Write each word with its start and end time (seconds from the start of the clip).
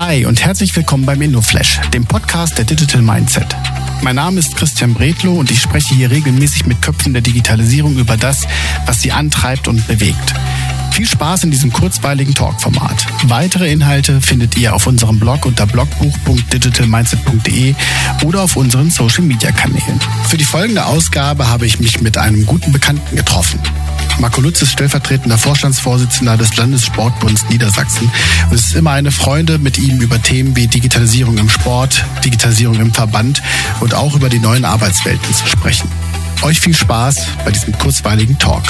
Hi 0.00 0.26
und 0.26 0.44
herzlich 0.44 0.76
willkommen 0.76 1.04
beim 1.06 1.20
InnoFlash, 1.20 1.80
dem 1.92 2.06
Podcast 2.06 2.56
der 2.56 2.64
Digital 2.64 3.02
Mindset. 3.02 3.48
Mein 4.00 4.14
Name 4.14 4.38
ist 4.38 4.54
Christian 4.54 4.94
Bredlow 4.94 5.40
und 5.40 5.50
ich 5.50 5.60
spreche 5.60 5.92
hier 5.92 6.08
regelmäßig 6.12 6.66
mit 6.66 6.80
Köpfen 6.80 7.14
der 7.14 7.22
Digitalisierung 7.22 7.98
über 7.98 8.16
das, 8.16 8.46
was 8.86 9.02
sie 9.02 9.10
antreibt 9.10 9.66
und 9.66 9.84
bewegt. 9.88 10.34
Viel 10.98 11.06
Spaß 11.06 11.44
in 11.44 11.52
diesem 11.52 11.72
kurzweiligen 11.72 12.34
Talkformat. 12.34 13.06
Weitere 13.28 13.70
Inhalte 13.70 14.20
findet 14.20 14.58
ihr 14.58 14.74
auf 14.74 14.88
unserem 14.88 15.20
Blog 15.20 15.46
unter 15.46 15.64
blogbuch.digitalmindset.de 15.64 17.76
oder 18.24 18.42
auf 18.42 18.56
unseren 18.56 18.90
Social 18.90 19.22
Media 19.22 19.52
Kanälen. 19.52 20.00
Für 20.26 20.36
die 20.36 20.44
folgende 20.44 20.86
Ausgabe 20.86 21.46
habe 21.46 21.66
ich 21.66 21.78
mich 21.78 22.00
mit 22.00 22.18
einem 22.18 22.44
guten 22.46 22.72
Bekannten 22.72 23.14
getroffen. 23.14 23.60
Marco 24.18 24.40
Lutz 24.40 24.60
ist 24.60 24.72
stellvertretender 24.72 25.38
Vorstandsvorsitzender 25.38 26.36
des 26.36 26.56
Landessportbunds 26.56 27.48
Niedersachsen. 27.48 28.10
Es 28.50 28.66
ist 28.66 28.74
immer 28.74 28.90
eine 28.90 29.12
Freude, 29.12 29.60
mit 29.60 29.78
ihm 29.78 30.00
über 30.00 30.20
Themen 30.20 30.56
wie 30.56 30.66
Digitalisierung 30.66 31.38
im 31.38 31.48
Sport, 31.48 32.04
Digitalisierung 32.24 32.80
im 32.80 32.92
Verband 32.92 33.40
und 33.78 33.94
auch 33.94 34.16
über 34.16 34.28
die 34.28 34.40
neuen 34.40 34.64
Arbeitswelten 34.64 35.32
zu 35.32 35.46
sprechen. 35.46 35.88
Euch 36.42 36.58
viel 36.58 36.74
Spaß 36.74 37.24
bei 37.44 37.52
diesem 37.52 37.78
kurzweiligen 37.78 38.36
Talk. 38.40 38.64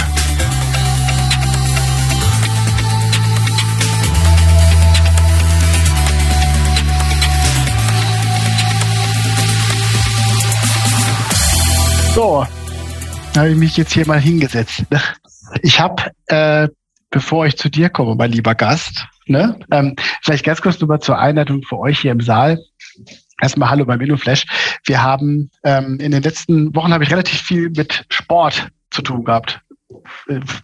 So, 12.14 12.46
habe 13.36 13.50
ich 13.50 13.56
mich 13.56 13.76
jetzt 13.76 13.92
hier 13.92 14.06
mal 14.06 14.20
hingesetzt. 14.20 14.84
Ich 15.62 15.78
habe, 15.80 16.02
äh, 16.26 16.68
bevor 17.10 17.46
ich 17.46 17.56
zu 17.56 17.68
dir 17.68 17.88
komme, 17.88 18.14
mein 18.16 18.32
lieber 18.32 18.54
Gast, 18.54 19.06
ne, 19.26 19.58
ähm, 19.70 19.94
vielleicht 20.22 20.44
ganz 20.44 20.60
kurz 20.60 20.80
nur 20.80 20.88
mal 20.88 21.00
zur 21.00 21.18
Einleitung 21.18 21.62
für 21.62 21.78
euch 21.78 22.00
hier 22.00 22.12
im 22.12 22.20
Saal. 22.20 22.60
Erstmal 23.40 23.70
Hallo 23.70 23.84
beim 23.84 24.00
InnoFlash. 24.00 24.44
Wir 24.84 25.02
haben 25.02 25.50
ähm, 25.62 25.98
in 26.00 26.10
den 26.10 26.22
letzten 26.22 26.74
Wochen 26.74 26.92
habe 26.92 27.04
ich 27.04 27.10
relativ 27.10 27.40
viel 27.40 27.70
mit 27.70 28.04
Sport 28.10 28.68
zu 28.90 29.02
tun 29.02 29.24
gehabt. 29.24 29.60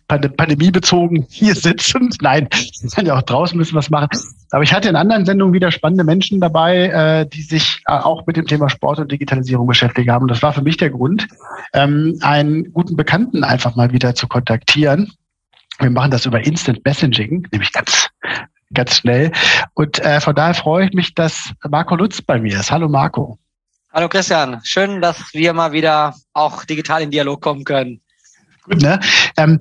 Pandemie 0.06 0.70
bezogen 0.70 1.26
hier 1.30 1.54
sitzen. 1.54 2.10
Nein, 2.20 2.48
wir 2.50 2.90
kann 2.90 3.06
ja 3.06 3.16
auch 3.16 3.22
draußen 3.22 3.56
müssen 3.56 3.74
was 3.74 3.90
machen. 3.90 4.08
Aber 4.50 4.62
ich 4.62 4.72
hatte 4.72 4.88
in 4.88 4.96
anderen 4.96 5.24
Sendungen 5.24 5.54
wieder 5.54 5.70
spannende 5.70 6.04
Menschen 6.04 6.40
dabei, 6.40 6.88
äh, 6.88 7.26
die 7.26 7.42
sich 7.42 7.82
äh, 7.86 7.92
auch 7.92 8.26
mit 8.26 8.36
dem 8.36 8.46
Thema 8.46 8.68
Sport 8.68 8.98
und 8.98 9.10
Digitalisierung 9.10 9.66
beschäftigt 9.66 10.08
haben. 10.10 10.22
Und 10.22 10.30
das 10.30 10.42
war 10.42 10.52
für 10.52 10.62
mich 10.62 10.76
der 10.76 10.90
Grund, 10.90 11.26
ähm, 11.72 12.18
einen 12.20 12.72
guten 12.72 12.96
Bekannten 12.96 13.44
einfach 13.44 13.76
mal 13.76 13.92
wieder 13.92 14.14
zu 14.14 14.28
kontaktieren. 14.28 15.12
Wir 15.78 15.90
machen 15.90 16.10
das 16.10 16.26
über 16.26 16.44
Instant 16.44 16.84
Messaging, 16.84 17.48
nämlich 17.50 17.72
ganz 17.72 18.10
ganz 18.72 18.96
schnell. 18.96 19.30
Und 19.74 20.00
äh, 20.00 20.20
von 20.20 20.34
daher 20.34 20.54
freue 20.54 20.86
ich 20.86 20.92
mich, 20.94 21.14
dass 21.14 21.52
Marco 21.68 21.94
Lutz 21.94 22.20
bei 22.20 22.40
mir 22.40 22.58
ist. 22.58 22.70
Hallo 22.70 22.88
Marco. 22.88 23.38
Hallo 23.92 24.08
Christian, 24.08 24.60
schön, 24.64 25.00
dass 25.00 25.32
wir 25.32 25.52
mal 25.52 25.70
wieder 25.70 26.14
auch 26.32 26.64
digital 26.64 27.02
in 27.02 27.12
Dialog 27.12 27.40
kommen 27.40 27.62
können. 27.62 28.00
Ne? 28.66 28.98
Ähm, 29.36 29.58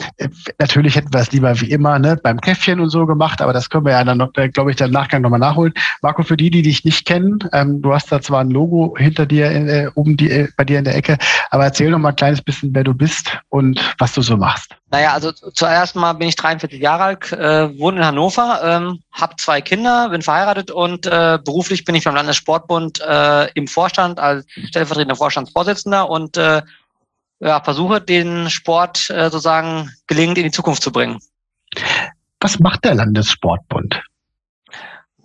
natürlich 0.60 0.96
hätten 0.96 1.14
wir 1.14 1.20
es 1.20 1.32
lieber 1.32 1.60
wie 1.60 1.72
immer 1.72 2.00
ne, 2.00 2.16
beim 2.16 2.40
Käffchen 2.40 2.80
und 2.80 2.90
so 2.90 3.06
gemacht, 3.06 3.42
aber 3.42 3.52
das 3.52 3.70
können 3.70 3.86
wir 3.86 3.92
ja 3.92 4.04
dann 4.04 4.22
äh, 4.36 4.50
glaube 4.50 4.72
ich, 4.72 4.78
dann 4.78 4.88
im 4.88 4.94
Nachgang 4.94 5.22
nochmal 5.22 5.40
nachholen. 5.40 5.74
Marco, 6.02 6.24
für 6.24 6.38
die, 6.38 6.50
die 6.50 6.62
dich 6.62 6.86
nicht 6.86 7.06
kennen, 7.06 7.40
ähm, 7.52 7.82
du 7.82 7.94
hast 7.94 8.12
da 8.12 8.22
zwar 8.22 8.42
ein 8.42 8.50
Logo 8.50 8.96
hinter 8.98 9.26
dir, 9.26 9.52
äh, 9.52 9.90
oben 9.96 10.16
die, 10.16 10.32
äh, 10.32 10.48
bei 10.56 10.64
dir 10.64 10.80
in 10.80 10.86
der 10.86 10.96
Ecke, 10.96 11.18
aber 11.50 11.66
erzähl 11.66 11.90
noch 11.90 12.02
ein 12.02 12.16
kleines 12.16 12.42
bisschen, 12.42 12.74
wer 12.74 12.86
du 12.86 12.94
bist 12.94 13.38
und 13.50 13.80
was 14.00 14.14
du 14.14 14.22
so 14.22 14.38
machst. 14.38 14.74
Naja, 14.90 15.14
also 15.14 15.32
zuerst 15.32 15.96
mal 15.96 16.14
bin 16.14 16.30
ich 16.30 16.36
43 16.36 16.80
Jahre 16.80 17.04
alt, 17.04 17.32
äh, 17.32 17.78
wohne 17.80 17.98
in 17.98 18.06
Hannover, 18.06 18.62
ähm, 18.64 19.00
habe 19.12 19.36
zwei 19.38 19.60
Kinder, 19.60 20.10
bin 20.10 20.22
verheiratet 20.22 20.72
und 20.72 21.08
äh, 21.08 21.40
beruflich 21.44 21.84
bin 21.84 21.96
ich 21.96 22.04
beim 22.04 22.16
Landessportbund 22.16 23.02
äh, 23.02 23.50
im 23.54 23.68
Vorstand 23.68 24.20
als 24.20 24.46
stellvertretender 24.68 25.16
Vorstandsvorsitzender 25.16 26.10
und 26.10 26.38
äh, 26.38 26.62
ja, 27.44 27.62
versuche, 27.62 28.02
den 28.02 28.50
Sport 28.50 29.10
äh, 29.10 29.26
sozusagen 29.26 29.92
gelingend 30.08 30.38
in 30.38 30.46
die 30.46 30.52
Zukunft 30.52 30.84
zu 30.84 30.92
bringen. 30.92 31.20
Was 32.40 32.60
macht 32.60 32.86
der 32.86 32.96
Landessportbund? 32.96 34.02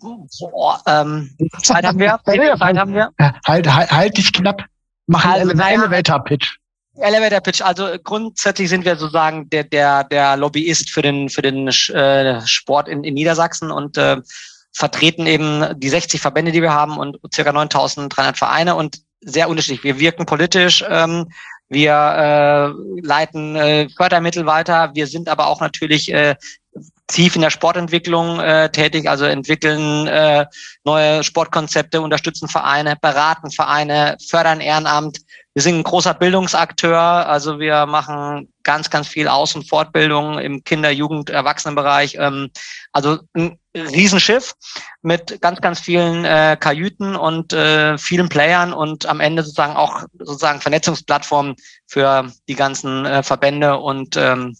Boah, 0.00 0.80
ähm, 0.86 1.36
Zeit 1.62 1.84
haben 1.84 1.98
wir. 1.98 2.18
Zeit 2.58 2.76
haben 2.76 2.94
wir. 2.94 3.10
Halt, 3.46 3.66
halt, 3.74 3.90
halt 3.90 4.16
dich 4.16 4.32
knapp. 4.32 4.64
Mach 5.06 5.24
einen 5.24 5.60
also, 5.60 5.62
Elevator-Pitch. 5.62 6.58
Elevator 7.00 7.40
Pitch. 7.40 7.62
Also 7.62 7.96
grundsätzlich 8.02 8.68
sind 8.68 8.84
wir 8.84 8.96
sozusagen 8.96 9.48
der 9.50 9.64
der 9.64 10.04
der 10.04 10.36
Lobbyist 10.36 10.90
für 10.90 11.02
den 11.02 11.28
für 11.28 11.42
den 11.42 11.68
äh, 11.68 12.46
Sport 12.46 12.88
in, 12.88 13.04
in 13.04 13.14
Niedersachsen 13.14 13.70
und 13.70 13.96
äh, 13.96 14.18
vertreten 14.72 15.26
eben 15.26 15.78
die 15.80 15.88
60 15.88 16.20
Verbände, 16.20 16.52
die 16.52 16.62
wir 16.62 16.72
haben 16.72 16.98
und 16.98 17.18
circa 17.34 17.50
9.300 17.50 18.36
Vereine 18.36 18.74
und 18.74 19.00
sehr 19.20 19.48
unterschiedlich. 19.48 19.82
Wir 19.82 19.98
wirken 19.98 20.26
politisch, 20.26 20.84
ähm, 20.88 21.28
wir 21.68 21.92
äh, 21.92 23.00
leiten 23.00 23.56
äh, 23.56 23.88
Fördermittel 23.90 24.46
weiter. 24.46 24.90
Wir 24.94 25.06
sind 25.06 25.28
aber 25.28 25.48
auch 25.48 25.60
natürlich 25.60 26.12
äh, 26.12 26.36
tief 27.08 27.34
in 27.34 27.42
der 27.42 27.50
Sportentwicklung 27.50 28.40
äh, 28.40 28.70
tätig, 28.70 29.08
also 29.08 29.24
entwickeln 29.24 30.06
äh, 30.06 30.46
neue 30.84 31.24
Sportkonzepte, 31.24 32.00
unterstützen 32.00 32.48
Vereine, 32.48 32.96
beraten 33.00 33.50
Vereine, 33.50 34.16
fördern 34.26 34.60
Ehrenamt. 34.60 35.18
Wir 35.58 35.62
sind 35.62 35.74
ein 35.74 35.82
großer 35.82 36.14
Bildungsakteur, 36.14 37.00
also 37.00 37.58
wir 37.58 37.84
machen 37.86 38.48
ganz, 38.62 38.90
ganz 38.90 39.08
viel 39.08 39.26
Aus- 39.26 39.56
und 39.56 39.68
Fortbildung 39.68 40.38
im 40.38 40.62
Kinder-, 40.62 40.92
Jugend-, 40.92 41.30
Erwachsenenbereich. 41.30 42.14
Ähm, 42.16 42.50
also 42.92 43.18
ein 43.32 43.58
Riesenschiff 43.74 44.54
mit 45.02 45.40
ganz, 45.40 45.60
ganz 45.60 45.80
vielen 45.80 46.24
äh, 46.24 46.56
Kajüten 46.60 47.16
und 47.16 47.54
äh, 47.54 47.98
vielen 47.98 48.28
Playern 48.28 48.72
und 48.72 49.06
am 49.06 49.18
Ende 49.18 49.42
sozusagen 49.42 49.74
auch 49.74 50.04
sozusagen 50.20 50.60
Vernetzungsplattformen 50.60 51.56
für 51.88 52.30
die 52.48 52.54
ganzen 52.54 53.04
äh, 53.04 53.24
Verbände 53.24 53.78
und 53.78 54.16
ähm, 54.16 54.56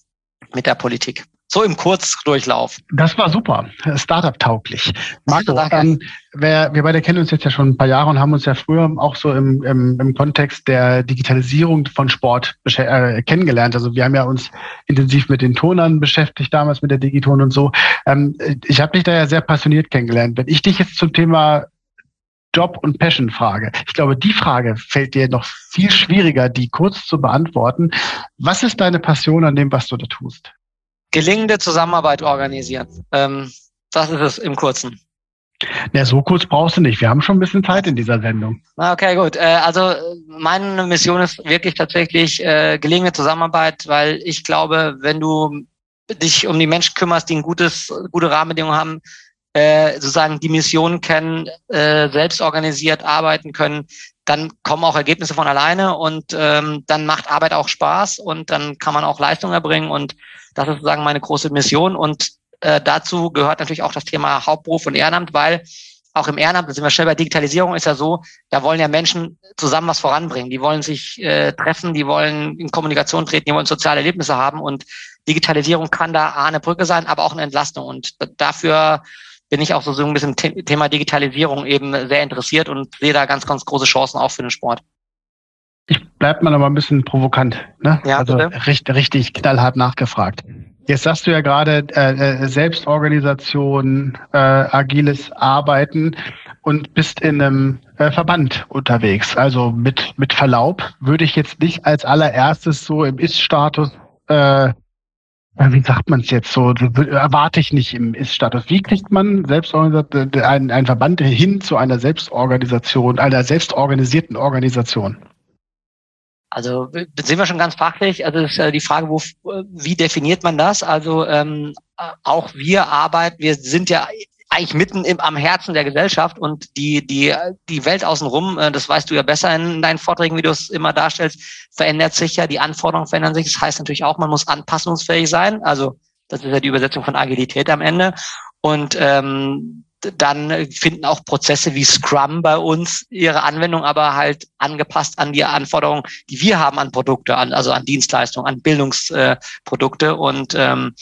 mit 0.53 0.67
der 0.67 0.75
Politik. 0.75 1.27
So 1.51 1.63
im 1.63 1.77
Kurzdurchlauf. 1.77 2.77
Das 2.93 3.17
war 3.17 3.31
super, 3.31 3.71
Startup-tauglich. 3.95 4.93
Marco, 5.25 5.59
ähm, 5.71 5.99
wir, 6.35 6.69
wir 6.75 6.83
beide 6.83 7.01
kennen 7.01 7.21
uns 7.21 7.31
jetzt 7.31 7.45
ja 7.45 7.51
schon 7.51 7.71
ein 7.71 7.77
paar 7.79 7.87
Jahre 7.87 8.11
und 8.11 8.19
haben 8.19 8.35
uns 8.35 8.45
ja 8.45 8.55
früher 8.55 8.93
auch 8.99 9.17
so 9.17 9.33
im, 9.33 9.63
im, 9.63 9.99
im 9.99 10.15
Kontext 10.15 10.69
der 10.69 11.03
Digitalisierung 11.03 11.87
von 11.87 12.11
Sport 12.11 12.55
äh, 12.67 13.23
kennengelernt. 13.23 13.75
Also 13.75 13.95
wir 13.95 14.05
haben 14.05 14.15
ja 14.15 14.25
uns 14.25 14.51
intensiv 14.87 15.31
mit 15.31 15.41
den 15.41 15.55
Tonern 15.55 16.01
beschäftigt, 16.01 16.53
damals 16.53 16.83
mit 16.83 16.91
der 16.91 16.99
Digiton 16.99 17.41
und 17.41 17.51
so. 17.51 17.73
Ähm, 18.05 18.37
ich 18.67 18.83
habe 18.83 18.93
dich 18.93 19.05
da 19.05 19.15
ja 19.15 19.27
sehr 19.27 19.41
passioniert 19.41 19.91
kennengelernt. 19.91 20.37
Wenn 20.37 20.49
ich 20.49 20.61
dich 20.61 20.79
jetzt 20.79 20.97
zum 20.97 21.15
Thema 21.15 21.65
Job 22.55 22.79
und 22.83 22.99
Passion 22.99 23.31
frage. 23.31 23.73
Ich 23.87 23.95
glaube, 23.95 24.17
die 24.17 24.33
Frage 24.33 24.77
fällt 24.77 25.15
dir 25.15 25.29
noch 25.29 25.45
viel 25.45 25.91
schwieriger, 25.91 26.49
die 26.49 26.69
kurz 26.69 27.07
zu 27.07 27.21
beantworten. 27.21 27.91
Was 28.39 28.63
ist 28.63 28.81
deine 28.81 28.99
Passion 28.99 29.45
an 29.45 29.57
dem, 29.57 29.71
was 29.71 29.87
du 29.89 29.97
da 29.97 30.07
tust? 30.07 30.53
Gelingende 31.11 31.59
Zusammenarbeit 31.59 32.23
organisieren. 32.23 32.89
Ähm, 33.13 33.51
das 33.93 34.11
ist 34.11 34.21
es 34.21 34.39
im 34.39 34.57
Kurzen. 34.57 35.01
Ja, 35.93 36.05
so 36.05 36.23
kurz 36.23 36.47
brauchst 36.47 36.77
du 36.77 36.81
nicht. 36.81 37.01
Wir 37.01 37.09
haben 37.09 37.21
schon 37.21 37.37
ein 37.37 37.41
bisschen 37.41 37.65
Zeit 37.65 37.87
in 37.87 37.97
dieser 37.97 38.21
Sendung. 38.21 38.63
Okay, 38.77 39.17
gut. 39.17 39.35
Äh, 39.35 39.41
also 39.65 39.95
meine 40.27 40.87
Mission 40.87 41.21
ist 41.21 41.45
wirklich 41.45 41.75
tatsächlich 41.75 42.45
äh, 42.45 42.79
gelingende 42.79 43.13
Zusammenarbeit, 43.13 43.89
weil 43.89 44.21
ich 44.25 44.45
glaube, 44.45 44.97
wenn 45.01 45.19
du 45.19 45.65
dich 46.23 46.47
um 46.47 46.59
die 46.59 46.67
Menschen 46.67 46.95
kümmerst, 46.95 47.29
die 47.29 47.37
ein 47.37 47.43
gutes, 47.43 47.93
gute 48.13 48.31
Rahmenbedingungen 48.31 48.79
haben, 48.79 49.01
äh, 49.53 49.95
sozusagen 49.95 50.39
die 50.39 50.49
Mission 50.49 51.01
kennen, 51.01 51.49
äh, 51.69 52.09
selbst 52.11 52.41
organisiert 52.41 53.03
arbeiten 53.03 53.53
können, 53.53 53.87
dann 54.29 54.53
kommen 54.63 54.85
auch 54.85 54.97
Ergebnisse 54.97 55.35
von 55.35 55.47
alleine 55.47 55.97
und 55.97 56.37
ähm, 56.37 56.85
dann 56.87 57.07
macht 57.07 57.31
Arbeit 57.31 57.53
auch 57.53 57.69
Spaß 57.69 58.19
und 58.19 58.51
dann 58.51 58.79
kann 58.79 58.95
man 58.95 59.05
auch 59.05 59.21
Leistung 59.21 59.53
erbringen 59.53 59.91
und 59.91 60.15
das 60.55 60.69
ist 60.69 60.75
sozusagen 60.75 61.03
meine 61.03 61.21
große 61.21 61.51
Mission 61.51 61.97
und 61.97 62.31
äh, 62.61 62.81
dazu 62.81 63.31
gehört 63.31 63.61
natürlich 63.61 63.83
auch 63.83 63.93
das 63.93 64.05
Thema 64.05 64.45
Hauptberuf 64.45 64.87
und 64.87 64.95
Ehrenamt, 64.95 65.33
weil 65.33 65.63
auch 66.15 66.29
im 66.29 66.37
Ehrenamt, 66.37 66.69
da 66.69 66.75
sind 66.75 66.85
wir 66.85 66.91
schnell 66.91 67.07
bei 67.07 67.15
Digitalisierung, 67.15 67.75
ist 67.75 67.87
ja 67.87 67.95
so, 67.95 68.23
da 68.51 68.63
wollen 68.63 68.81
ja 68.81 68.89
Menschen 68.89 69.39
zusammen 69.57 69.89
was 69.89 70.01
voranbringen. 70.01 70.51
Die 70.51 70.61
wollen 70.61 70.83
sich 70.83 71.23
äh, 71.23 71.53
treffen, 71.53 71.95
die 71.95 72.07
wollen 72.07 72.59
in 72.59 72.71
Kommunikation 72.71 73.25
treten, 73.25 73.45
die 73.47 73.55
wollen 73.55 73.67
soziale 73.67 74.01
Erlebnisse 74.01 74.37
haben 74.37 74.61
und 74.61 74.85
Digitalisierung 75.29 75.91
kann 75.91 76.13
da 76.13 76.31
A, 76.31 76.47
eine 76.47 76.61
Brücke 76.61 76.87
sein, 76.87 77.07
aber 77.07 77.25
auch 77.25 77.33
eine 77.33 77.43
Entlastung. 77.43 77.85
Und 77.85 78.15
dafür 78.41 79.03
bin 79.51 79.61
ich 79.61 79.75
auch 79.75 79.83
so, 79.83 80.05
ein 80.05 80.15
bisschen 80.15 80.37
Thema 80.37 80.89
Digitalisierung 80.89 81.67
eben 81.67 81.93
sehr 82.09 82.23
interessiert 82.23 82.69
und 82.69 82.95
sehe 82.97 83.13
da 83.13 83.27
ganz, 83.27 83.47
ganz 83.47 83.65
große 83.65 83.87
Chancen 83.87 84.19
auch 84.19 84.31
für 84.31 84.43
den 84.43 84.51
Sport. 84.51 84.81
Ich 85.87 86.01
bleib 86.19 86.43
mal 86.43 86.51
noch 86.51 86.59
mal 86.59 86.67
ein 86.67 86.75
bisschen 86.75 87.03
provokant, 87.05 87.57
ne? 87.81 88.01
Ja, 88.05 88.19
also 88.19 88.37
richtig, 88.37 88.95
richtig 88.95 89.33
knallhart 89.33 89.77
nachgefragt. 89.77 90.45
Jetzt 90.87 91.03
sagst 91.03 91.27
du 91.27 91.31
ja 91.31 91.41
gerade 91.41 91.87
äh, 91.95 92.43
äh, 92.43 92.47
Selbstorganisation, 92.47 94.17
äh, 94.33 94.39
agiles 94.39 95.33
Arbeiten 95.33 96.17
und 96.63 96.95
bist 96.95 97.21
in 97.21 97.41
einem 97.41 97.79
äh, 97.97 98.11
Verband 98.11 98.67
unterwegs. 98.69 99.37
Also 99.37 99.71
mit 99.71 100.15
mit 100.17 100.33
Verlaub 100.33 100.83
würde 101.01 101.25
ich 101.25 101.37
jetzt 101.37 101.61
nicht 101.61 101.87
als 101.87 102.05
allererstes 102.05 102.85
so 102.85 103.05
im 103.05 103.19
Ist-Status 103.19 103.91
äh, 104.29 104.73
wie 105.59 105.83
sagt 105.83 106.09
man 106.09 106.21
es 106.21 106.31
jetzt 106.31 106.53
so, 106.53 106.73
erwarte 106.73 107.61
ich 107.61 107.73
nicht 107.73 107.95
im 107.95 108.15
Ist-Status. 108.15 108.65
Wie 108.69 108.81
kriegt 108.81 109.11
man 109.11 109.45
äh, 109.51 110.43
einen, 110.43 110.71
einen 110.71 110.87
Verband 110.87 111.21
hin 111.21 111.61
zu 111.61 111.77
einer 111.77 111.99
Selbstorganisation, 111.99 113.19
einer 113.19 113.43
selbstorganisierten 113.43 114.37
Organisation? 114.37 115.19
Also 116.51 116.89
sind 116.93 117.39
wir 117.39 117.47
schon 117.47 117.59
ganz 117.59 117.75
fachlich. 117.75 118.25
Also 118.25 118.39
ist 118.39 118.59
äh, 118.59 118.73
die 118.73 118.81
Frage, 118.81 119.09
wo, 119.09 119.21
wie 119.43 119.97
definiert 119.97 120.43
man 120.45 120.57
das? 120.57 120.83
Also 120.83 121.27
ähm, 121.27 121.75
auch 122.23 122.55
wir 122.55 122.87
arbeiten, 122.87 123.37
wir 123.39 123.55
sind 123.55 123.91
ja 123.91 124.09
eigentlich 124.51 124.75
mitten 124.75 125.05
im, 125.05 125.21
am 125.21 125.37
Herzen 125.37 125.75
der 125.75 125.85
Gesellschaft 125.85 126.39
und 126.39 126.77
die, 126.77 127.07
die, 127.07 127.35
die 127.69 127.85
Welt 127.85 128.05
außenrum, 128.05 128.59
äh, 128.59 128.73
das 128.73 128.89
weißt 128.89 129.11
du 129.11 129.15
ja 129.15 129.23
besser 129.23 129.55
in 129.55 129.83
deinen 129.83 129.99
Vorträgen, 129.99 130.37
wie 130.37 130.43
du 130.43 130.51
es 130.51 130.71
immer 130.71 130.93
darstellst, 130.93 131.69
verändert 131.71 132.15
sich 132.15 132.37
ja, 132.37 132.47
die 132.47 132.59
Anforderungen 132.59 133.07
verändern 133.07 133.35
sich. 133.35 133.53
Das 133.53 133.61
heißt 133.61 133.79
natürlich 133.79 134.05
auch, 134.05 134.19
man 134.19 134.31
muss 134.31 134.49
anpassungsfähig 134.49 135.29
sein. 135.29 135.63
Also 135.63 135.99
das 136.29 136.41
ist 136.45 136.51
ja 136.51 136.61
die 136.61 136.69
Übersetzung 136.69 137.05
von 137.05 137.17
Agilität 137.17 137.69
am 137.71 137.81
Ende. 137.81 138.15
Und 138.61 138.97
ähm, 138.99 139.85
dann 140.01 140.71
finden 140.71 141.05
auch 141.05 141.25
Prozesse 141.25 141.75
wie 141.75 141.85
Scrum 141.85 142.41
bei 142.43 142.57
uns 142.57 143.05
ihre 143.11 143.43
Anwendung, 143.43 143.85
aber 143.85 144.15
halt 144.15 144.47
angepasst 144.59 145.19
an 145.19 145.33
die 145.33 145.45
Anforderungen, 145.45 146.05
die 146.31 146.41
wir 146.41 146.59
haben 146.59 146.79
an 146.79 146.93
Produkte, 146.93 147.37
an, 147.37 147.53
also 147.53 147.73
an 147.73 147.85
Dienstleistungen, 147.85 148.49
an 148.49 148.63
Bildungsprodukte. 148.63 150.07
Äh, 150.07 150.11
und 150.11 150.55
ähm, 150.57 150.95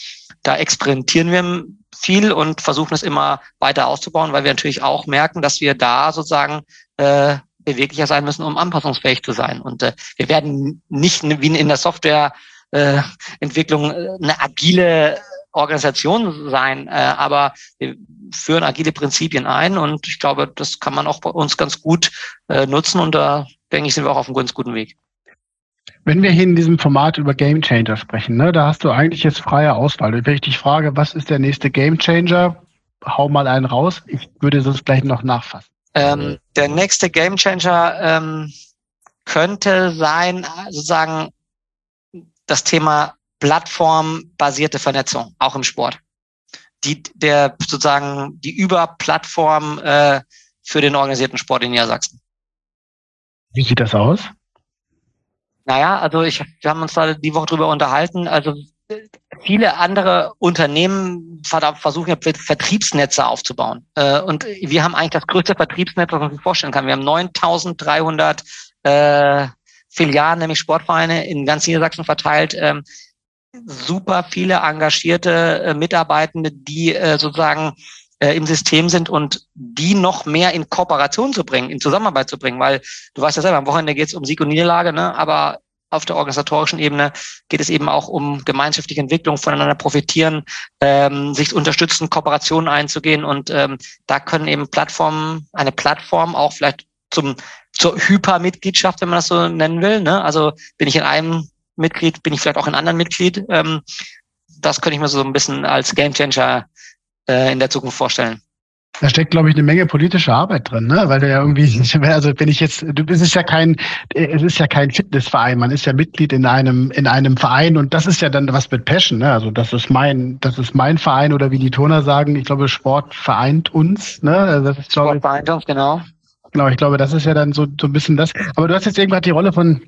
da 0.46 0.56
experimentieren 0.56 1.30
wir 1.30 1.64
viel 1.94 2.32
und 2.32 2.60
versuchen 2.60 2.92
es 2.94 3.02
immer 3.02 3.40
weiter 3.58 3.88
auszubauen, 3.88 4.32
weil 4.32 4.44
wir 4.44 4.52
natürlich 4.52 4.82
auch 4.82 5.06
merken, 5.06 5.42
dass 5.42 5.60
wir 5.60 5.74
da 5.74 6.12
sozusagen 6.12 6.62
äh, 6.98 7.38
beweglicher 7.58 8.06
sein 8.06 8.24
müssen, 8.24 8.44
um 8.44 8.56
anpassungsfähig 8.56 9.24
zu 9.24 9.32
sein. 9.32 9.60
Und 9.60 9.82
äh, 9.82 9.92
wir 10.16 10.28
werden 10.28 10.82
nicht 10.88 11.24
wie 11.24 11.58
in 11.58 11.68
der 11.68 11.76
Softwareentwicklung 11.76 13.90
äh, 13.90 14.10
eine 14.22 14.40
agile 14.40 15.20
Organisation 15.52 16.50
sein, 16.50 16.86
äh, 16.86 16.90
aber 16.90 17.54
wir 17.78 17.96
führen 18.32 18.62
agile 18.62 18.92
Prinzipien 18.92 19.46
ein 19.46 19.78
und 19.78 20.06
ich 20.06 20.20
glaube, 20.20 20.52
das 20.54 20.78
kann 20.78 20.94
man 20.94 21.06
auch 21.06 21.20
bei 21.20 21.30
uns 21.30 21.56
ganz 21.56 21.80
gut 21.80 22.12
äh, 22.48 22.66
nutzen 22.66 23.00
und 23.00 23.14
da 23.14 23.46
denke 23.72 23.88
ich, 23.88 23.94
sind 23.94 24.04
wir 24.04 24.10
auch 24.10 24.18
auf 24.18 24.28
einem 24.28 24.36
ganz 24.36 24.52
guten 24.54 24.74
Weg. 24.74 24.96
Wenn 26.06 26.22
wir 26.22 26.30
hier 26.30 26.44
in 26.44 26.54
diesem 26.54 26.78
Format 26.78 27.18
über 27.18 27.34
Game 27.34 27.62
Changer 27.62 27.96
sprechen, 27.96 28.36
ne, 28.36 28.52
da 28.52 28.68
hast 28.68 28.84
du 28.84 28.90
eigentlich 28.92 29.24
jetzt 29.24 29.40
freie 29.40 29.74
Auswahl. 29.74 30.24
Wenn 30.24 30.34
ich 30.34 30.40
dich 30.40 30.56
frage, 30.56 30.96
was 30.96 31.14
ist 31.14 31.30
der 31.30 31.40
nächste 31.40 31.68
Game 31.68 31.98
Changer, 31.98 32.62
hau 33.04 33.28
mal 33.28 33.48
einen 33.48 33.66
raus. 33.66 34.04
Ich 34.06 34.30
würde 34.40 34.60
sonst 34.60 34.86
gleich 34.86 35.02
noch 35.02 35.24
nachfassen. 35.24 35.68
Ähm, 35.94 36.38
der 36.54 36.68
nächste 36.68 37.10
Game 37.10 37.34
Changer 37.34 37.98
ähm, 38.00 38.52
könnte 39.24 39.90
sein, 39.90 40.46
sozusagen 40.70 41.30
das 42.46 42.62
Thema 42.62 43.14
plattformbasierte 43.40 44.78
Vernetzung, 44.78 45.34
auch 45.40 45.56
im 45.56 45.64
Sport. 45.64 45.98
Die, 46.84 47.02
der 47.16 47.56
sozusagen 47.58 48.40
die 48.40 48.56
Überplattform 48.56 49.80
äh, 49.80 50.20
für 50.62 50.80
den 50.80 50.94
organisierten 50.94 51.36
Sport 51.36 51.64
in 51.64 51.72
Niedersachsen. 51.72 52.20
Wie 53.54 53.64
sieht 53.64 53.80
das 53.80 53.92
aus? 53.92 54.20
Naja, 55.66 55.98
also 55.98 56.22
ich, 56.22 56.42
wir 56.60 56.70
haben 56.70 56.82
uns 56.82 56.94
da 56.94 57.14
die 57.14 57.34
Woche 57.34 57.46
drüber 57.46 57.68
unterhalten. 57.68 58.28
Also 58.28 58.54
viele 59.42 59.76
andere 59.76 60.32
Unternehmen 60.38 61.42
versuchen 61.44 62.10
ja 62.10 62.16
Vertriebsnetze 62.16 63.26
aufzubauen. 63.26 63.84
Äh, 63.96 64.20
und 64.20 64.44
wir 64.44 64.84
haben 64.84 64.94
eigentlich 64.94 65.10
das 65.10 65.26
größte 65.26 65.56
Vertriebsnetz, 65.56 66.12
was 66.12 66.20
man 66.20 66.30
sich 66.30 66.40
vorstellen 66.40 66.72
kann. 66.72 66.86
Wir 66.86 66.92
haben 66.92 67.04
9300 67.04 68.42
äh, 68.84 69.48
Filialen, 69.88 70.38
nämlich 70.38 70.58
Sportvereine 70.58 71.26
in 71.26 71.44
ganz 71.44 71.66
Niedersachsen 71.66 72.04
verteilt. 72.04 72.54
Ähm, 72.56 72.84
super 73.64 74.24
viele 74.30 74.54
engagierte 74.56 75.62
äh, 75.64 75.74
Mitarbeitende, 75.74 76.52
die 76.52 76.94
äh, 76.94 77.18
sozusagen 77.18 77.72
äh, 78.18 78.34
im 78.34 78.46
System 78.46 78.88
sind 78.88 79.08
und 79.08 79.46
die 79.54 79.94
noch 79.94 80.26
mehr 80.26 80.52
in 80.52 80.68
Kooperation 80.68 81.32
zu 81.32 81.44
bringen, 81.44 81.70
in 81.70 81.80
Zusammenarbeit 81.80 82.28
zu 82.28 82.38
bringen, 82.38 82.58
weil 82.58 82.80
du 83.14 83.22
weißt 83.22 83.36
ja 83.36 83.42
selber, 83.42 83.58
am 83.58 83.66
Wochenende 83.66 83.94
geht 83.94 84.08
es 84.08 84.14
um 84.14 84.24
Sieg 84.24 84.40
und 84.40 84.48
Niederlage, 84.48 84.92
ne? 84.92 85.14
aber 85.14 85.60
auf 85.90 86.04
der 86.04 86.16
organisatorischen 86.16 86.78
Ebene 86.78 87.12
geht 87.48 87.60
es 87.60 87.70
eben 87.70 87.88
auch 87.88 88.08
um 88.08 88.44
gemeinschaftliche 88.44 89.00
Entwicklung, 89.00 89.38
voneinander 89.38 89.76
profitieren, 89.76 90.44
ähm, 90.80 91.32
sich 91.32 91.54
unterstützen, 91.54 92.10
Kooperationen 92.10 92.68
einzugehen 92.68 93.24
und 93.24 93.50
ähm, 93.50 93.78
da 94.06 94.18
können 94.18 94.48
eben 94.48 94.68
Plattformen, 94.68 95.48
eine 95.52 95.72
Plattform 95.72 96.34
auch 96.34 96.52
vielleicht 96.52 96.86
zum 97.10 97.36
zur 97.78 97.96
Hypermitgliedschaft, 97.96 99.00
wenn 99.00 99.10
man 99.10 99.18
das 99.18 99.28
so 99.28 99.48
nennen 99.48 99.82
will. 99.82 100.00
Ne? 100.00 100.22
Also 100.22 100.52
bin 100.78 100.88
ich 100.88 100.96
in 100.96 101.02
einem 101.02 101.48
Mitglied, 101.76 102.22
bin 102.22 102.32
ich 102.32 102.40
vielleicht 102.40 102.56
auch 102.56 102.66
in 102.66 102.74
anderen 102.74 102.96
Mitglied. 102.96 103.44
Ähm, 103.48 103.82
das 104.60 104.80
könnte 104.80 104.94
ich 104.94 105.00
mir 105.00 105.08
so 105.08 105.22
ein 105.22 105.32
bisschen 105.32 105.64
als 105.64 105.94
Gamechanger 105.94 106.66
äh, 107.28 107.52
in 107.52 107.58
der 107.58 107.70
Zukunft 107.70 107.96
vorstellen. 107.96 108.40
Da 109.00 109.10
steckt, 109.10 109.30
glaube 109.30 109.50
ich, 109.50 109.54
eine 109.54 109.62
Menge 109.62 109.84
politische 109.84 110.32
Arbeit 110.32 110.70
drin, 110.70 110.86
ne? 110.86 111.04
Weil 111.06 111.20
du 111.20 111.28
ja 111.28 111.40
irgendwie, 111.40 111.82
also 112.02 112.32
wenn 112.36 112.48
ich 112.48 112.60
jetzt, 112.60 112.82
du 112.82 113.04
bist 113.04 113.34
ja 113.34 113.42
kein, 113.42 113.76
es 114.14 114.42
ist 114.42 114.58
ja 114.58 114.66
kein 114.66 114.90
Fitnessverein, 114.90 115.58
man 115.58 115.70
ist 115.70 115.84
ja 115.84 115.92
Mitglied 115.92 116.32
in 116.32 116.46
einem, 116.46 116.90
in 116.92 117.06
einem 117.06 117.36
Verein 117.36 117.76
und 117.76 117.92
das 117.92 118.06
ist 118.06 118.22
ja 118.22 118.30
dann 118.30 118.50
was 118.52 118.70
mit 118.70 118.84
Passion, 118.86 119.18
ne? 119.18 119.30
Also 119.30 119.50
das 119.50 119.72
ist 119.72 119.90
mein, 119.90 120.38
das 120.40 120.58
ist 120.58 120.74
mein 120.74 120.96
Verein 120.96 121.32
oder 121.32 121.50
wie 121.50 121.58
die 121.58 121.70
Toner 121.70 122.02
sagen, 122.02 122.36
ich 122.36 122.44
glaube, 122.44 122.68
Sport 122.68 123.14
vereint 123.14 123.74
uns, 123.74 124.22
ne? 124.22 124.36
Also 124.36 124.68
das 124.68 124.78
ist, 124.78 124.92
Sport 124.92 125.20
vereint 125.20 125.50
uns, 125.50 125.64
genau. 125.66 126.00
Genau, 126.52 126.68
ich 126.68 126.76
glaube, 126.76 126.96
das 126.96 127.12
ist 127.12 127.26
ja 127.26 127.34
dann 127.34 127.52
so, 127.52 127.66
so 127.78 127.86
ein 127.86 127.92
bisschen 127.92 128.16
das. 128.16 128.32
Aber 128.54 128.66
du 128.66 128.74
hast 128.74 128.86
jetzt 128.86 128.98
irgendwann 128.98 129.20
die 129.20 129.30
Rolle 129.30 129.52
von 129.52 129.82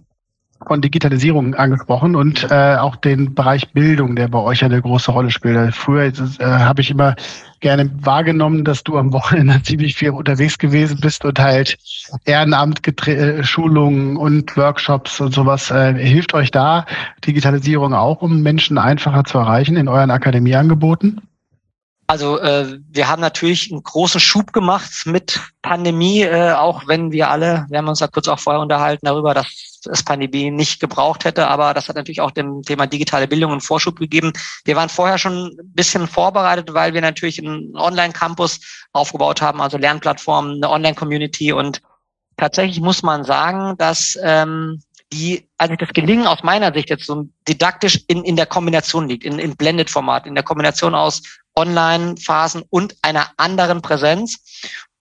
von 0.66 0.81
Digitalisierung 0.81 1.55
angesprochen 1.55 2.16
und 2.16 2.50
äh, 2.50 2.76
auch 2.76 2.96
den 2.96 3.34
Bereich 3.34 3.72
Bildung, 3.72 4.16
der 4.16 4.28
bei 4.28 4.38
euch 4.38 4.64
eine 4.64 4.81
große 4.81 5.10
Rolle 5.10 5.31
spielt. 5.31 5.75
Früher 5.75 6.05
äh, 6.05 6.12
habe 6.44 6.81
ich 6.81 6.90
immer 6.90 7.14
gerne 7.60 7.90
wahrgenommen, 8.00 8.64
dass 8.64 8.84
du 8.84 8.99
am 8.99 9.12
Wochenende 9.12 9.62
ziemlich 9.62 9.94
viel 9.94 10.10
unterwegs 10.10 10.58
gewesen 10.58 10.99
bist 11.00 11.25
und 11.25 11.38
halt 11.38 11.78
Ehrenamt, 12.25 12.87
äh, 13.08 13.43
Schulungen 13.44 14.16
und 14.16 14.56
Workshops 14.56 15.20
und 15.20 15.32
sowas. 15.32 15.70
Äh, 15.70 15.94
hilft 15.94 16.34
euch 16.34 16.50
da 16.50 16.87
Digitalisierung 17.26 17.94
auch, 17.94 18.22
um 18.22 18.43
Menschen 18.43 18.78
einfacher 18.78 19.25
zu 19.25 19.38
erreichen 19.38 19.76
in 19.76 19.88
euren 19.88 20.11
Akademieangeboten? 20.11 21.22
Also 22.10 22.38
äh, 22.38 22.78
wir 22.88 23.06
haben 23.06 23.20
natürlich 23.20 23.70
einen 23.70 23.82
großen 23.82 24.19
Schub 24.19 24.55
gemacht 24.55 25.02
mit 25.05 25.43
Pandemie, 25.60 26.22
äh, 26.22 26.52
auch 26.52 26.87
wenn 26.87 27.12
wir 27.12 27.28
alle, 27.28 27.66
wir 27.69 27.76
haben 27.76 27.88
uns 27.88 28.00
ja 28.00 28.06
kurz 28.06 28.28
auch 28.28 28.38
vorher 28.38 28.62
unterhalten 28.62 29.05
darüber, 29.05 29.34
dass 29.34 29.81
es 29.84 30.02
Pandemie 30.02 30.50
nicht 30.50 30.81
gebraucht 30.81 31.26
hätte. 31.26 31.49
Aber 31.49 31.75
das 31.75 31.87
hat 31.87 31.96
natürlich 31.96 32.22
auch 32.22 32.31
dem 32.31 32.62
Thema 32.62 32.87
digitale 32.87 33.28
Bildung 33.28 33.52
einen 33.52 33.60
Vorschub 33.60 33.99
gegeben. 33.99 34.32
Wir 34.64 34.75
waren 34.75 34.88
vorher 34.88 35.19
schon 35.19 35.49
ein 35.49 35.72
bisschen 35.75 36.08
vorbereitet, 36.08 36.72
weil 36.72 36.94
wir 36.94 37.02
natürlich 37.02 37.44
einen 37.44 37.76
Online-Campus 37.76 38.61
aufgebaut 38.93 39.43
haben, 39.43 39.61
also 39.61 39.76
Lernplattformen, 39.76 40.56
eine 40.56 40.70
Online-Community. 40.70 41.52
Und 41.52 41.83
tatsächlich 42.38 42.80
muss 42.80 43.02
man 43.02 43.25
sagen, 43.25 43.76
dass 43.76 44.18
ähm, 44.23 44.80
die, 45.12 45.49
also 45.57 45.75
das 45.75 45.88
Gelingen 45.91 46.27
aus 46.27 46.43
meiner 46.43 46.73
Sicht 46.73 46.91
jetzt 46.91 47.07
so 47.07 47.29
didaktisch 47.49 48.05
in, 48.09 48.25
in 48.25 48.37
der 48.37 48.47
Kombination 48.47 49.09
liegt, 49.09 49.25
in, 49.25 49.38
in 49.38 49.57
Blended-Format, 49.57 50.27
in 50.27 50.35
der 50.35 50.45
Kombination 50.45 50.95
aus 50.95 51.23
Online-Phasen 51.57 52.62
und 52.71 52.97
einer 53.03 53.31
anderen 53.37 53.83
Präsenz. 53.83 54.38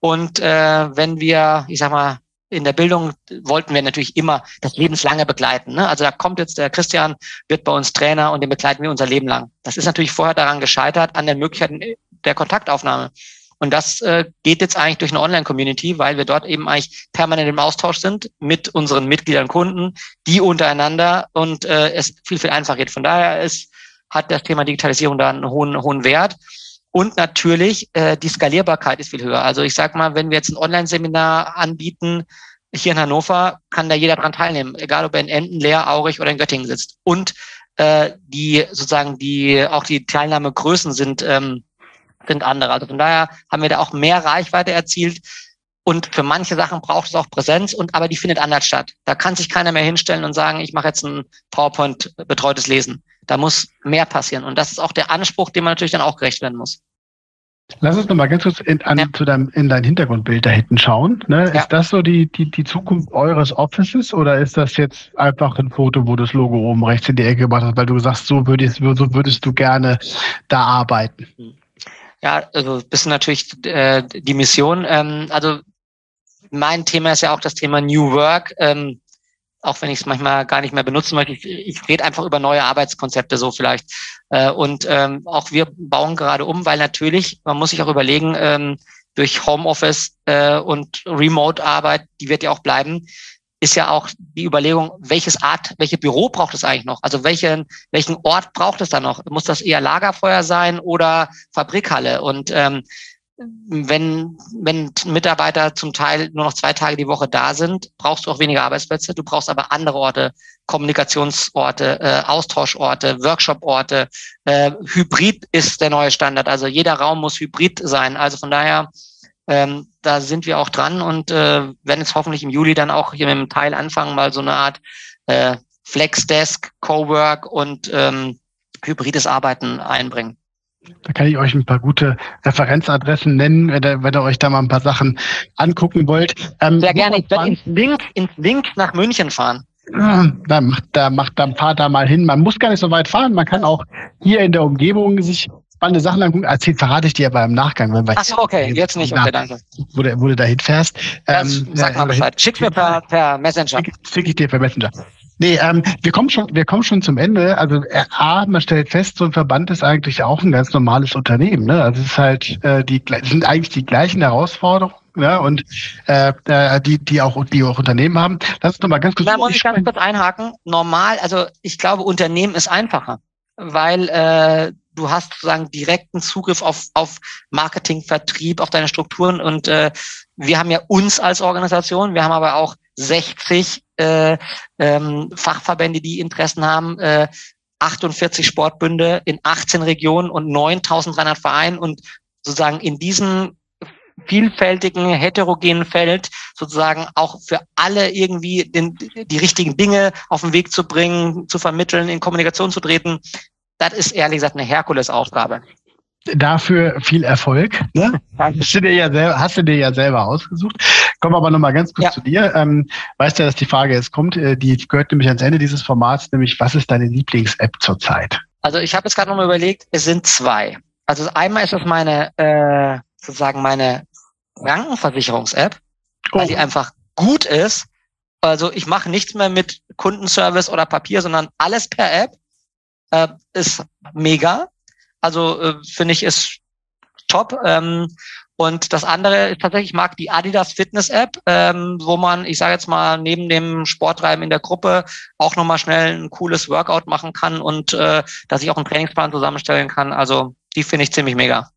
Und 0.00 0.40
äh, 0.40 0.96
wenn 0.96 1.20
wir, 1.20 1.66
ich 1.68 1.78
sag 1.78 1.90
mal, 1.90 2.18
in 2.50 2.64
der 2.64 2.72
Bildung 2.72 3.12
wollten 3.42 3.74
wir 3.74 3.82
natürlich 3.82 4.16
immer 4.16 4.42
das 4.62 4.76
lebenslange 4.76 5.26
begleiten. 5.26 5.74
Ne? 5.74 5.86
Also 5.86 6.04
da 6.04 6.10
kommt 6.10 6.38
jetzt 6.38 6.56
der 6.56 6.70
Christian, 6.70 7.14
wird 7.48 7.64
bei 7.64 7.72
uns 7.72 7.92
Trainer 7.92 8.32
und 8.32 8.40
den 8.40 8.48
begleiten 8.48 8.82
wir 8.82 8.90
unser 8.90 9.06
Leben 9.06 9.28
lang. 9.28 9.50
Das 9.62 9.76
ist 9.76 9.84
natürlich 9.84 10.12
vorher 10.12 10.34
daran 10.34 10.60
gescheitert, 10.60 11.14
an 11.14 11.26
den 11.26 11.38
Möglichkeiten 11.38 11.80
der 12.24 12.34
Kontaktaufnahme. 12.34 13.10
Und 13.58 13.70
das 13.72 14.00
äh, 14.00 14.24
geht 14.44 14.60
jetzt 14.60 14.76
eigentlich 14.76 14.98
durch 14.98 15.10
eine 15.10 15.20
Online-Community, 15.20 15.98
weil 15.98 16.16
wir 16.16 16.24
dort 16.24 16.46
eben 16.46 16.68
eigentlich 16.68 17.08
permanent 17.12 17.48
im 17.48 17.58
Austausch 17.58 17.98
sind 17.98 18.30
mit 18.38 18.68
unseren 18.68 19.06
Mitgliedern, 19.06 19.48
Kunden, 19.48 19.94
die 20.26 20.40
untereinander 20.40 21.26
und 21.32 21.64
äh, 21.64 21.92
es 21.92 22.14
viel, 22.24 22.38
viel 22.38 22.50
einfacher 22.50 22.76
geht. 22.76 22.90
Von 22.90 23.02
daher 23.02 23.42
ist, 23.42 23.72
hat 24.10 24.30
das 24.30 24.44
Thema 24.44 24.64
Digitalisierung 24.64 25.18
da 25.18 25.30
einen 25.30 25.48
hohen, 25.48 25.80
hohen 25.82 26.04
Wert. 26.04 26.36
Und 26.90 27.16
natürlich, 27.16 27.90
äh, 27.92 28.16
die 28.16 28.28
Skalierbarkeit 28.28 29.00
ist 29.00 29.10
viel 29.10 29.22
höher. 29.22 29.42
Also 29.42 29.62
ich 29.62 29.74
sage 29.74 29.98
mal, 29.98 30.14
wenn 30.14 30.30
wir 30.30 30.36
jetzt 30.36 30.50
ein 30.50 30.56
Online-Seminar 30.56 31.56
anbieten, 31.56 32.24
hier 32.74 32.92
in 32.92 32.98
Hannover, 32.98 33.60
kann 33.70 33.88
da 33.88 33.94
jeder 33.94 34.16
dran 34.16 34.32
teilnehmen, 34.32 34.74
egal 34.76 35.04
ob 35.04 35.14
er 35.14 35.20
in 35.20 35.28
Enden, 35.28 35.60
Leer, 35.60 35.90
Aurich 35.90 36.20
oder 36.20 36.30
in 36.30 36.38
Göttingen 36.38 36.66
sitzt. 36.66 36.98
Und 37.02 37.34
äh, 37.76 38.12
die 38.20 38.64
sozusagen 38.70 39.18
die 39.18 39.64
auch 39.66 39.84
die 39.84 40.04
Teilnahmegrößen 40.04 40.92
sind 40.92 41.22
ähm, 41.22 41.64
sind 42.28 42.42
andere. 42.42 42.72
Also 42.72 42.86
von 42.86 42.98
daher 42.98 43.28
haben 43.50 43.62
wir 43.62 43.68
da 43.68 43.78
auch 43.78 43.92
mehr 43.92 44.24
Reichweite 44.24 44.72
erzielt. 44.72 45.20
Und 45.84 46.14
für 46.14 46.22
manche 46.22 46.54
Sachen 46.54 46.82
braucht 46.82 47.08
es 47.08 47.14
auch 47.14 47.30
Präsenz, 47.30 47.72
und 47.72 47.94
aber 47.94 48.08
die 48.08 48.16
findet 48.16 48.38
anders 48.38 48.66
statt. 48.66 48.92
Da 49.06 49.14
kann 49.14 49.36
sich 49.36 49.48
keiner 49.48 49.72
mehr 49.72 49.84
hinstellen 49.84 50.24
und 50.24 50.34
sagen, 50.34 50.60
ich 50.60 50.74
mache 50.74 50.88
jetzt 50.88 51.02
ein 51.02 51.24
PowerPoint 51.50 52.12
betreutes 52.28 52.66
Lesen. 52.66 53.02
Da 53.26 53.38
muss 53.38 53.68
mehr 53.84 54.04
passieren. 54.04 54.44
Und 54.44 54.58
das 54.58 54.70
ist 54.70 54.78
auch 54.78 54.92
der 54.92 55.10
Anspruch, 55.10 55.48
dem 55.50 55.64
man 55.64 55.72
natürlich 55.72 55.92
dann 55.92 56.02
auch 56.02 56.16
gerecht 56.16 56.42
werden 56.42 56.58
muss. 56.58 56.80
Lass 57.80 57.96
uns 57.98 58.08
noch 58.08 58.16
mal 58.16 58.28
ganz 58.28 58.44
kurz 58.44 58.60
in, 58.60 58.80
an, 58.82 58.98
ja. 58.98 59.06
zu 59.12 59.24
deinem, 59.26 59.50
in 59.52 59.68
dein 59.68 59.84
Hintergrundbild 59.84 60.46
da 60.46 60.50
hinten 60.50 60.78
schauen. 60.78 61.22
Ne? 61.28 61.44
Ja. 61.44 61.60
Ist 61.60 61.68
das 61.68 61.90
so 61.90 62.00
die, 62.00 62.30
die, 62.32 62.50
die 62.50 62.64
Zukunft 62.64 63.12
eures 63.12 63.54
Offices 63.54 64.14
oder 64.14 64.38
ist 64.38 64.56
das 64.56 64.76
jetzt 64.78 65.16
einfach 65.18 65.58
ein 65.58 65.70
Foto, 65.70 66.06
wo 66.06 66.16
das 66.16 66.32
Logo 66.32 66.56
oben 66.56 66.82
rechts 66.84 67.08
in 67.10 67.16
die 67.16 67.24
Ecke 67.24 67.42
gemacht 67.42 67.62
hast, 67.62 67.76
weil 67.76 67.86
du 67.86 67.98
sagst, 67.98 68.26
so 68.26 68.46
würdest, 68.46 68.76
so 68.76 69.14
würdest 69.14 69.44
du 69.44 69.52
gerne 69.52 69.98
da 70.48 70.62
arbeiten? 70.62 71.26
Ja, 72.22 72.48
also 72.52 72.80
das 72.82 73.00
ist 73.00 73.06
natürlich 73.06 73.64
äh, 73.64 74.02
die 74.02 74.34
Mission. 74.34 74.84
Ähm, 74.88 75.28
also 75.30 75.60
mein 76.50 76.84
Thema 76.84 77.12
ist 77.12 77.20
ja 77.20 77.34
auch 77.34 77.40
das 77.40 77.54
Thema 77.54 77.80
New 77.80 78.12
Work. 78.12 78.54
Ähm, 78.58 79.00
auch 79.60 79.80
wenn 79.82 79.90
ich 79.90 80.00
es 80.00 80.06
manchmal 80.06 80.46
gar 80.46 80.60
nicht 80.60 80.72
mehr 80.72 80.82
benutzen 80.82 81.16
möchte. 81.16 81.32
Ich, 81.32 81.44
ich 81.44 81.88
rede 81.88 82.04
einfach 82.04 82.24
über 82.24 82.38
neue 82.38 82.62
Arbeitskonzepte 82.62 83.36
so 83.36 83.50
vielleicht. 83.50 83.90
Äh, 84.30 84.50
und 84.50 84.86
ähm, 84.88 85.22
auch 85.26 85.50
wir 85.50 85.68
bauen 85.76 86.16
gerade 86.16 86.44
um, 86.44 86.64
weil 86.64 86.78
natürlich, 86.78 87.40
man 87.44 87.56
muss 87.56 87.70
sich 87.70 87.82
auch 87.82 87.88
überlegen, 87.88 88.34
ähm, 88.38 88.78
durch 89.14 89.46
Homeoffice 89.46 90.16
äh, 90.26 90.58
und 90.58 91.02
Remote-Arbeit, 91.04 92.04
die 92.20 92.28
wird 92.28 92.44
ja 92.44 92.52
auch 92.52 92.60
bleiben, 92.60 93.08
ist 93.60 93.74
ja 93.74 93.90
auch 93.90 94.08
die 94.16 94.44
Überlegung, 94.44 94.92
welches 95.00 95.42
Art, 95.42 95.74
welche 95.78 95.98
Büro 95.98 96.28
braucht 96.28 96.54
es 96.54 96.64
eigentlich 96.64 96.84
noch? 96.84 97.00
Also 97.02 97.24
welchen, 97.24 97.66
welchen 97.90 98.16
Ort 98.22 98.52
braucht 98.52 98.80
es 98.80 98.88
da 98.88 99.00
noch? 99.00 99.24
Muss 99.28 99.44
das 99.44 99.60
eher 99.60 99.80
Lagerfeuer 99.80 100.42
sein 100.42 100.78
oder 100.78 101.28
Fabrikhalle? 101.52 102.22
Und 102.22 102.50
ähm, 102.52 102.84
wenn, 103.38 104.36
wenn 104.60 104.90
Mitarbeiter 105.04 105.74
zum 105.74 105.92
Teil 105.92 106.30
nur 106.32 106.44
noch 106.44 106.54
zwei 106.54 106.72
Tage 106.72 106.96
die 106.96 107.06
Woche 107.06 107.28
da 107.28 107.54
sind, 107.54 107.88
brauchst 107.96 108.26
du 108.26 108.32
auch 108.32 108.40
weniger 108.40 108.62
Arbeitsplätze. 108.62 109.14
Du 109.14 109.22
brauchst 109.22 109.48
aber 109.48 109.70
andere 109.70 109.96
Orte, 109.96 110.32
Kommunikationsorte, 110.66 112.00
äh, 112.00 112.22
Austauschorte, 112.26 113.22
Workshoporte. 113.22 114.08
Äh, 114.44 114.72
Hybrid 114.92 115.46
ist 115.52 115.80
der 115.80 115.90
neue 115.90 116.10
Standard. 116.10 116.48
Also 116.48 116.66
jeder 116.66 116.94
Raum 116.94 117.20
muss 117.20 117.38
hybrid 117.38 117.80
sein. 117.82 118.16
Also 118.16 118.38
von 118.38 118.50
daher, 118.50 118.88
ähm, 119.48 119.88
da 120.02 120.20
sind 120.20 120.46
wir 120.46 120.58
auch 120.58 120.68
dran 120.68 121.00
und 121.00 121.30
äh, 121.30 121.34
werden 121.34 122.00
jetzt 122.00 122.14
hoffentlich 122.14 122.42
im 122.42 122.50
Juli 122.50 122.74
dann 122.74 122.90
auch 122.90 123.14
hier 123.14 123.26
mit 123.26 123.36
dem 123.36 123.48
Teil 123.48 123.74
anfangen, 123.74 124.14
mal 124.14 124.32
so 124.32 124.40
eine 124.40 124.52
Art 124.52 124.80
äh, 125.26 125.56
Flexdesk, 125.84 126.70
Cowork 126.80 127.50
und 127.50 127.90
ähm, 127.92 128.38
hybrides 128.84 129.26
Arbeiten 129.26 129.80
einbringen. 129.80 130.36
Da 131.02 131.12
kann 131.12 131.26
ich 131.26 131.36
euch 131.36 131.54
ein 131.54 131.64
paar 131.64 131.80
gute 131.80 132.16
Referenzadressen 132.44 133.36
nennen, 133.36 133.68
wenn 133.68 133.82
ihr, 133.82 134.02
wenn 134.02 134.14
ihr 134.14 134.22
euch 134.22 134.38
da 134.38 134.48
mal 134.50 134.60
ein 134.60 134.68
paar 134.68 134.80
Sachen 134.80 135.18
angucken 135.56 136.06
wollt. 136.06 136.34
Ähm, 136.60 136.80
Sehr 136.80 136.94
gerne. 136.94 137.18
Ich 137.18 137.30
werde 137.30 137.48
ins 137.48 137.60
Link, 137.64 138.02
ins 138.14 138.30
Link 138.36 138.66
nach 138.76 138.94
München 138.94 139.30
fahren. 139.30 139.64
Da 139.90 140.60
macht, 140.60 140.84
da 140.92 141.08
macht, 141.08 141.38
da 141.38 141.50
fahrt 141.54 141.80
da 141.80 141.88
mal 141.88 142.06
hin. 142.06 142.26
Man 142.26 142.40
muss 142.40 142.58
gar 142.58 142.68
nicht 142.68 142.80
so 142.80 142.90
weit 142.90 143.08
fahren. 143.08 143.32
Man 143.32 143.46
kann 143.46 143.64
auch 143.64 143.82
hier 144.22 144.40
in 144.40 144.52
der 144.52 144.62
Umgebung 144.62 145.20
sich 145.22 145.48
spannende 145.78 146.00
Sachen 146.00 146.22
angucken. 146.22 146.44
Erzählt, 146.44 146.78
verrate 146.78 147.06
ich 147.06 147.12
dir 147.12 147.28
aber 147.28 147.44
im 147.44 147.54
Nachgang. 147.54 147.94
Wenn 147.94 148.04
Ach 148.16 148.24
so, 148.24 148.36
okay. 148.38 148.72
Jetzt 148.74 148.96
nicht. 148.96 149.12
Okay, 149.12 149.30
danke. 149.30 149.60
Wo 149.94 150.02
du, 150.02 150.20
wo 150.20 150.26
du 150.26 150.34
dahin 150.34 150.58
fährst. 150.58 150.98
Ähm, 151.28 151.68
sag 151.74 151.96
mal 151.96 152.06
Bescheid. 152.06 152.40
Schick 152.40 152.60
mir 152.60 152.72
per, 152.72 153.00
per 153.02 153.38
Messenger. 153.38 153.78
Schick, 153.78 153.94
schick 154.12 154.28
ich 154.28 154.34
dir 154.34 154.48
per 154.48 154.58
Messenger. 154.58 154.90
Nee, 155.38 155.56
ähm, 155.62 155.84
wir 156.02 156.10
kommen 156.10 156.30
schon, 156.30 156.48
wir 156.52 156.64
kommen 156.64 156.82
schon 156.82 157.00
zum 157.00 157.16
Ende. 157.16 157.56
Also 157.58 157.84
äh, 157.84 158.04
A, 158.10 158.44
man 158.46 158.60
stellt 158.60 158.90
fest, 158.90 159.18
so 159.18 159.24
ein 159.24 159.32
Verband 159.32 159.70
ist 159.70 159.84
eigentlich 159.84 160.24
auch 160.24 160.42
ein 160.42 160.50
ganz 160.50 160.72
normales 160.72 161.14
Unternehmen. 161.14 161.66
Ne? 161.66 161.80
Also 161.80 162.00
es 162.00 162.08
ist 162.08 162.18
halt 162.18 162.64
äh, 162.64 162.82
die 162.82 163.00
sind 163.22 163.44
eigentlich 163.44 163.68
die 163.68 163.86
gleichen 163.86 164.20
Herausforderungen. 164.20 164.96
Ja, 165.16 165.38
und 165.38 165.64
äh, 166.06 166.32
äh, 166.44 166.80
die, 166.80 166.98
die 166.98 167.20
auch, 167.20 167.44
die 167.46 167.64
auch 167.64 167.78
Unternehmen 167.78 168.18
haben. 168.18 168.38
Lass 168.62 168.74
uns 168.74 168.82
noch 168.82 168.88
mal 168.88 168.98
ganz 168.98 169.16
kurz. 169.16 169.26
Da 169.26 169.36
muss 169.36 169.50
ich 169.50 169.62
ganz 169.62 169.82
kurz 169.82 169.96
einhaken. 169.96 170.52
Normal, 170.64 171.18
also 171.20 171.46
ich 171.62 171.78
glaube, 171.78 172.04
Unternehmen 172.04 172.54
ist 172.54 172.68
einfacher, 172.68 173.18
weil 173.56 174.08
äh, 174.08 174.72
du 174.98 175.10
hast 175.10 175.32
sozusagen 175.34 175.70
direkten 175.70 176.20
Zugriff 176.20 176.62
auf, 176.62 176.86
auf 176.94 177.18
Marketing, 177.50 178.02
Vertrieb, 178.02 178.60
auf 178.60 178.70
deine 178.70 178.88
Strukturen 178.88 179.40
und 179.40 179.68
äh, 179.68 179.90
wir 180.36 180.58
haben 180.58 180.70
ja 180.70 180.80
uns 180.88 181.20
als 181.20 181.40
Organisation, 181.40 182.14
wir 182.14 182.24
haben 182.24 182.32
aber 182.32 182.56
auch 182.56 182.76
60 182.96 183.82
äh, 183.96 184.38
ähm, 184.78 185.30
Fachverbände, 185.34 186.00
die 186.00 186.20
Interessen 186.20 186.64
haben, 186.64 186.98
äh, 186.98 187.28
48 187.80 188.46
Sportbünde 188.46 189.22
in 189.24 189.38
18 189.42 189.82
Regionen 189.82 190.30
und 190.30 190.48
9.300 190.48 191.40
Vereinen 191.40 191.78
und 191.78 192.00
sozusagen 192.42 192.80
in 192.80 192.98
diesem 192.98 193.56
vielfältigen, 194.26 195.14
heterogenen 195.14 195.84
Feld 195.84 196.28
sozusagen 196.56 197.06
auch 197.14 197.40
für 197.40 197.60
alle 197.76 198.10
irgendwie 198.10 198.64
den, 198.64 198.96
die 199.14 199.38
richtigen 199.38 199.76
Dinge 199.76 200.12
auf 200.28 200.40
den 200.40 200.52
Weg 200.52 200.72
zu 200.72 200.84
bringen, 200.84 201.48
zu 201.48 201.58
vermitteln, 201.58 202.08
in 202.08 202.20
Kommunikation 202.20 202.72
zu 202.72 202.80
treten. 202.80 203.20
Das 203.78 203.92
ist 203.92 204.12
ehrlich 204.12 204.38
gesagt 204.38 204.56
eine 204.56 204.64
Herkulesaufgabe 204.64 205.62
dafür 206.34 207.00
viel 207.00 207.24
Erfolg. 207.24 207.80
Ne? 207.94 208.20
Hast, 208.38 208.74
du 208.74 208.80
dir 208.80 208.92
ja 208.92 209.10
selber, 209.10 209.38
hast 209.38 209.56
du 209.56 209.62
dir 209.62 209.76
ja 209.76 209.92
selber 209.92 210.26
ausgesucht. 210.26 210.76
Kommen 211.20 211.34
wir 211.34 211.38
aber 211.38 211.50
nochmal 211.50 211.72
ganz 211.72 211.92
kurz 211.92 212.06
ja. 212.06 212.10
zu 212.10 212.20
dir. 212.20 212.54
Ähm, 212.54 212.88
weißt 213.18 213.38
ja, 213.38 213.46
dass 213.46 213.56
die 213.56 213.64
Frage 213.64 213.94
jetzt 213.94 214.12
kommt, 214.12 214.36
äh, 214.36 214.56
die 214.56 214.76
gehört 214.76 215.10
nämlich 215.10 215.28
ans 215.28 215.42
Ende 215.42 215.58
dieses 215.58 215.82
Formats, 215.82 216.30
nämlich 216.32 216.58
was 216.60 216.74
ist 216.74 216.90
deine 216.90 217.06
Lieblings-App 217.06 217.76
zurzeit? 217.80 218.40
Also 218.62 218.78
ich 218.78 218.94
habe 218.94 219.06
jetzt 219.06 219.14
gerade 219.14 219.30
nochmal 219.30 219.46
überlegt, 219.46 219.86
es 219.90 220.04
sind 220.04 220.26
zwei. 220.26 220.76
Also 221.06 221.28
einmal 221.34 221.64
ist 221.64 221.72
das 221.72 221.84
meine, 221.84 222.36
äh, 222.36 222.98
sozusagen 223.16 223.62
meine 223.62 224.04
Krankenversicherungs-App, 224.56 225.76
oh. 226.32 226.38
weil 226.38 226.46
die 226.46 226.56
einfach 226.56 226.92
gut 227.14 227.44
ist. 227.44 227.86
Also 228.40 228.72
ich 228.72 228.86
mache 228.86 229.10
nichts 229.10 229.34
mehr 229.34 229.48
mit 229.48 229.80
Kundenservice 229.96 230.70
oder 230.70 230.86
Papier, 230.86 231.22
sondern 231.22 231.48
alles 231.58 231.88
per 231.88 232.12
App. 232.12 232.32
Äh, 233.10 233.28
ist 233.52 233.84
mega. 234.12 234.68
Also 235.20 235.60
äh, 235.60 235.74
finde 235.84 236.12
ich 236.12 236.22
ist 236.22 236.58
top. 237.28 237.58
Ähm, 237.64 238.08
und 238.60 238.92
das 238.92 239.04
andere 239.04 239.50
ist 239.50 239.60
tatsächlich, 239.60 239.90
ich 239.90 239.94
mag 239.94 240.16
die 240.16 240.30
Adidas 240.30 240.72
Fitness 240.72 241.10
App, 241.10 241.36
ähm, 241.46 241.96
wo 242.02 242.16
man, 242.16 242.44
ich 242.44 242.58
sage 242.58 242.72
jetzt 242.72 242.88
mal, 242.88 243.16
neben 243.16 243.48
dem 243.48 243.86
Sporttreiben 243.86 244.42
in 244.42 244.50
der 244.50 244.58
Gruppe 244.58 245.04
auch 245.38 245.54
nochmal 245.54 245.78
schnell 245.78 246.16
ein 246.20 246.30
cooles 246.30 246.68
Workout 246.68 247.06
machen 247.06 247.32
kann 247.32 247.60
und 247.60 247.92
äh, 247.92 248.24
dass 248.48 248.62
ich 248.62 248.70
auch 248.70 248.76
einen 248.76 248.84
Trainingsplan 248.84 249.30
zusammenstellen 249.30 249.86
kann. 249.86 250.12
Also 250.12 250.56
die 250.74 250.82
finde 250.82 251.04
ich 251.04 251.12
ziemlich 251.12 251.36
mega. 251.36 251.70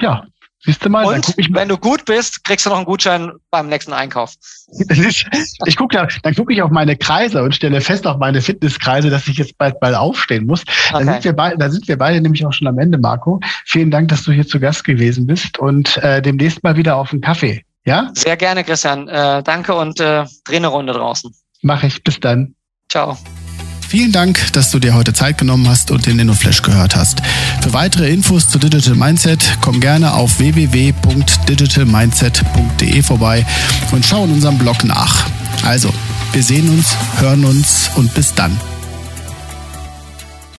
Ja, 0.00 0.24
Siehst 0.64 0.84
du 0.84 0.90
mal, 0.90 1.04
und 1.04 1.26
guck 1.26 1.38
ich 1.38 1.52
wenn 1.52 1.68
du 1.68 1.76
gut 1.76 2.04
bist, 2.04 2.44
kriegst 2.44 2.66
du 2.66 2.70
noch 2.70 2.76
einen 2.76 2.86
Gutschein 2.86 3.32
beim 3.50 3.68
nächsten 3.68 3.92
Einkauf. 3.92 4.34
ich 5.66 5.76
gucke 5.76 5.96
da, 5.96 6.06
dann 6.22 6.34
gucke 6.34 6.52
ich 6.52 6.62
auf 6.62 6.70
meine 6.70 6.96
Kreise 6.96 7.42
und 7.42 7.54
stelle 7.54 7.80
fest 7.80 8.06
auf 8.06 8.18
meine 8.18 8.40
Fitnesskreise, 8.40 9.10
dass 9.10 9.26
ich 9.26 9.38
jetzt 9.38 9.58
bald 9.58 9.80
mal 9.82 9.94
aufstehen 9.94 10.46
muss. 10.46 10.62
Okay. 10.92 11.04
Da, 11.04 11.12
sind 11.12 11.24
wir 11.24 11.32
beide, 11.32 11.58
da 11.58 11.70
sind 11.70 11.88
wir 11.88 11.98
beide 11.98 12.20
nämlich 12.20 12.46
auch 12.46 12.52
schon 12.52 12.68
am 12.68 12.78
Ende, 12.78 12.98
Marco. 12.98 13.40
Vielen 13.66 13.90
Dank, 13.90 14.08
dass 14.08 14.22
du 14.22 14.32
hier 14.32 14.46
zu 14.46 14.60
Gast 14.60 14.84
gewesen 14.84 15.26
bist 15.26 15.58
und 15.58 15.96
äh, 15.98 16.22
demnächst 16.22 16.62
mal 16.62 16.76
wieder 16.76 16.96
auf 16.96 17.12
einen 17.12 17.22
Kaffee. 17.22 17.64
Ja? 17.84 18.10
Sehr 18.14 18.36
gerne, 18.36 18.62
Christian. 18.62 19.08
Äh, 19.08 19.42
danke 19.42 19.74
und 19.74 19.98
äh, 19.98 20.24
dreh 20.44 20.56
eine 20.56 20.68
Runde 20.68 20.92
draußen. 20.92 21.34
Mach 21.62 21.82
ich. 21.82 22.02
Bis 22.04 22.20
dann. 22.20 22.54
Ciao. 22.88 23.18
Vielen 23.88 24.12
Dank, 24.12 24.52
dass 24.54 24.70
du 24.70 24.78
dir 24.78 24.94
heute 24.94 25.12
Zeit 25.12 25.36
genommen 25.36 25.68
hast 25.68 25.90
und 25.90 26.06
den 26.06 26.18
InnoFlash 26.18 26.62
gehört 26.62 26.96
hast. 26.96 27.20
Für 27.62 27.72
weitere 27.74 28.10
Infos 28.10 28.48
zu 28.48 28.58
Digital 28.58 28.96
Mindset 28.96 29.58
komm 29.60 29.78
gerne 29.78 30.14
auf 30.14 30.40
www.digitalmindset.de 30.40 33.02
vorbei 33.02 33.46
und 33.92 34.04
schau 34.04 34.24
in 34.24 34.32
unserem 34.32 34.58
Blog 34.58 34.82
nach. 34.82 35.26
Also, 35.64 35.94
wir 36.32 36.42
sehen 36.42 36.68
uns, 36.68 36.96
hören 37.20 37.44
uns 37.44 37.88
und 37.94 38.12
bis 38.14 38.34
dann. 38.34 38.58